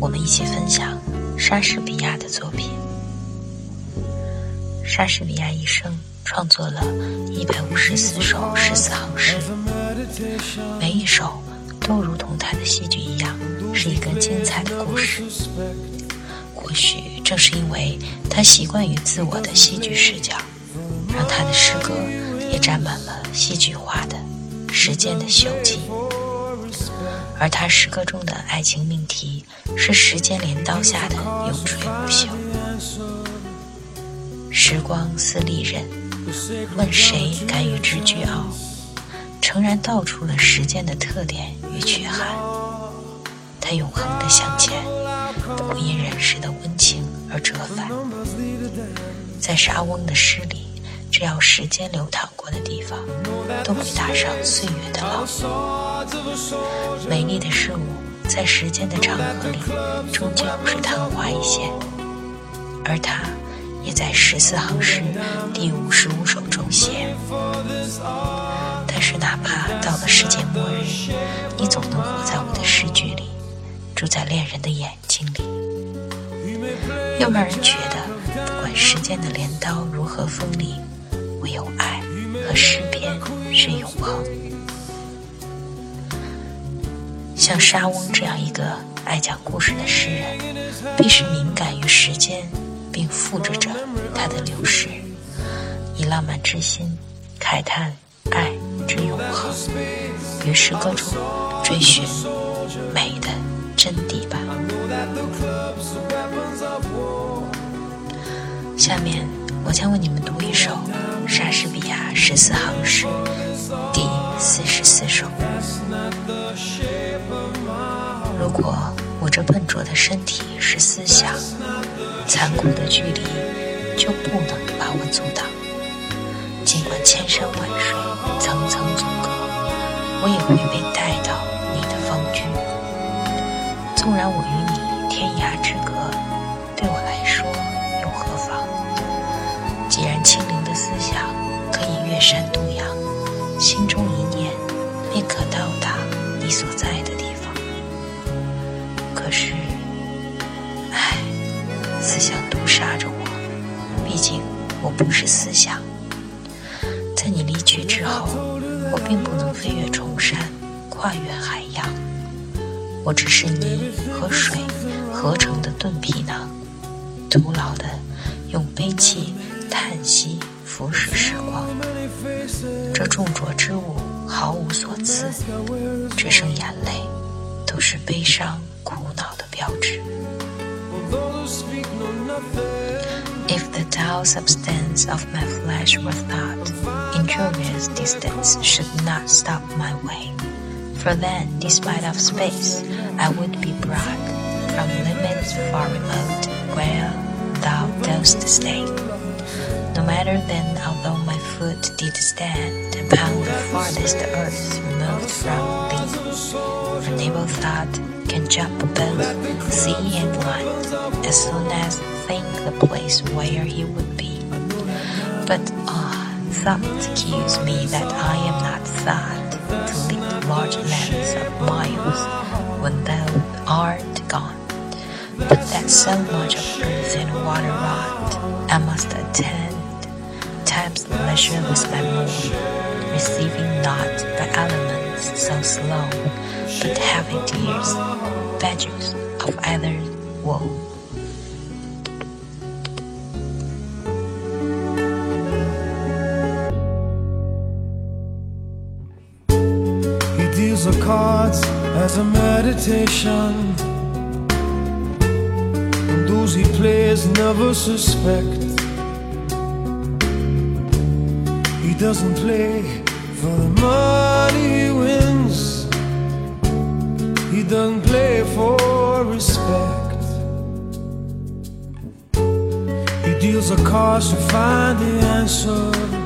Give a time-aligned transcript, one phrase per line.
[0.00, 0.98] 我们一起分享
[1.38, 2.70] 莎士比亚的作品。
[4.84, 5.92] 莎士比亚一生
[6.24, 6.82] 创作了
[7.30, 9.36] 一百五十四首十四行诗，
[10.78, 11.42] 每一首
[11.80, 13.36] 都如同他的戏剧一样，
[13.74, 15.22] 是一个精彩的故事。
[16.54, 17.98] 或许正是因为
[18.30, 20.36] 他习惯于自我的戏剧视角，
[21.14, 21.94] 让他的诗歌
[22.50, 24.16] 也沾满了戏剧化的
[24.72, 25.80] 时间的锈迹。
[27.38, 29.44] 而他诗歌中的爱情命题
[29.76, 32.28] 是时间镰刀下的永垂不朽。
[34.50, 35.84] 时光似利刃，
[36.76, 38.46] 问谁敢与之俱傲？
[39.40, 42.36] 诚然道出了时间的特点与缺憾。
[43.60, 44.82] 它永恒的向前，
[45.68, 47.90] 不因人世的温情而折返。
[49.38, 52.98] 在沙翁的诗里，只要时间流淌过的地方，
[53.62, 55.85] 都会打上岁月的烙印。
[57.08, 57.80] 美丽的事物
[58.28, 59.58] 在时间的长河里，
[60.12, 61.70] 终究是昙花一现，
[62.84, 63.22] 而它
[63.84, 65.02] 也在十四行诗
[65.54, 67.14] 第五十五首中写。
[68.86, 71.12] 但是，哪怕到了世界末日，
[71.56, 73.24] 你总能活在我的诗句里，
[73.94, 75.42] 住在恋人的眼睛里，
[77.20, 80.74] 又让人觉得，不管时间的镰刀如何锋利，
[81.40, 82.02] 唯有爱
[82.48, 83.18] 和诗篇
[83.52, 84.24] 是永恒。
[87.46, 90.36] 像沙翁这样一个爱讲故事的诗人，
[90.96, 92.42] 必是敏感于时间，
[92.90, 93.70] 并复制着
[94.12, 94.88] 它的流逝，
[95.96, 96.98] 以浪漫之心
[97.38, 97.96] 慨叹
[98.32, 98.50] 爱
[98.88, 99.54] 之永恒，
[100.44, 101.06] 于诗歌中
[101.62, 102.02] 追寻
[102.92, 103.28] 美的
[103.76, 104.36] 真谛吧。
[108.76, 109.24] 下面
[109.64, 110.76] 我将为你们读一首
[111.28, 113.06] 莎士比亚十四行诗
[113.92, 114.02] 第
[114.36, 115.28] 四十四首。
[118.56, 118.74] 如果
[119.20, 121.34] 我这笨拙的身体是思想，
[122.26, 123.20] 残酷的距离
[123.98, 125.44] 就不能把我阻挡。
[126.64, 127.94] 尽管千山万水
[128.40, 129.28] 层层阻隔，
[130.22, 131.36] 我也会被带到
[131.74, 132.44] 你的方居。
[133.94, 135.92] 纵然我与你天涯之隔，
[136.74, 137.44] 对我来说
[138.00, 138.64] 又何妨？
[139.90, 141.28] 既然清灵的思想
[141.70, 142.88] 可以越山渡洋，
[143.60, 144.50] 心中一念
[145.12, 145.98] 便可到达
[146.40, 147.25] 你所在的地方。
[154.96, 155.80] 不是思想。
[157.16, 158.26] 在你离去之后，
[158.92, 160.38] 我并不能飞越重山，
[160.88, 161.86] 跨越海洋。
[163.04, 164.58] 我只是泥和水
[165.12, 166.48] 合成的钝皮囊，
[167.30, 167.84] 徒劳的
[168.50, 169.34] 用悲泣、
[169.70, 171.66] 叹息腐蚀时光。
[172.92, 173.96] 这重浊之物
[174.26, 175.26] 毫无所赐，
[176.16, 176.92] 只剩眼泪，
[177.66, 178.60] 都是悲伤。
[178.82, 180.00] 苦恼的标志。
[184.16, 186.70] Dull substance of my flesh were thought,
[187.20, 190.32] injurious distance should not stop my way.
[191.02, 192.82] For then, despite of space,
[193.18, 194.22] I would be brought
[194.72, 196.44] from limits far remote
[196.76, 197.12] where
[197.60, 198.86] thou dost stay.
[199.96, 206.08] No matter then, although my foot did stand upon the farthest earth removed from thee,
[207.02, 207.92] for never thought
[208.30, 214.16] can jump both sea and land as soon as think the place where he would
[214.16, 214.38] be.
[215.46, 219.50] But ah, oh, thought kills me that I am not thought
[219.88, 222.20] to leap large lengths of miles
[222.82, 223.26] when thou
[223.68, 224.58] art gone.
[225.38, 228.34] But that so much of earth and water wrought,
[228.70, 229.76] I must attend
[230.66, 236.08] time's leisure measureless by moon, receiving not the elements so slow,
[236.82, 237.94] but having tears,
[238.60, 239.14] badges
[239.46, 239.94] of either
[240.42, 240.85] woe.
[250.86, 251.60] The cards
[252.04, 253.74] as a meditation.
[256.10, 258.62] And those he plays never suspect.
[261.82, 263.02] He doesn't play
[263.40, 265.86] for the money he wins.
[267.52, 270.22] He doesn't play for respect.
[273.26, 276.25] He deals the cards to find the answer.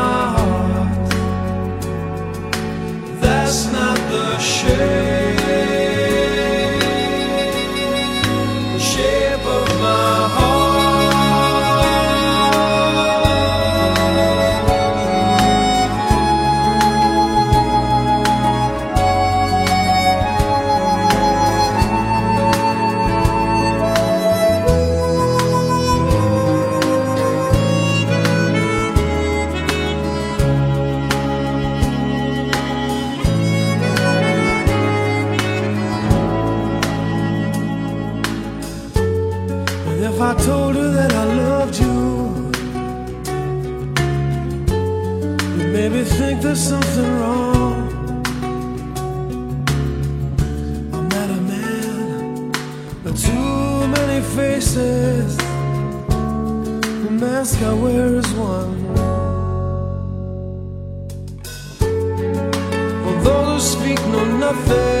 [54.61, 55.37] faces.
[55.37, 58.77] The mask I wear is one.
[63.03, 65.00] For those who speak know nothing.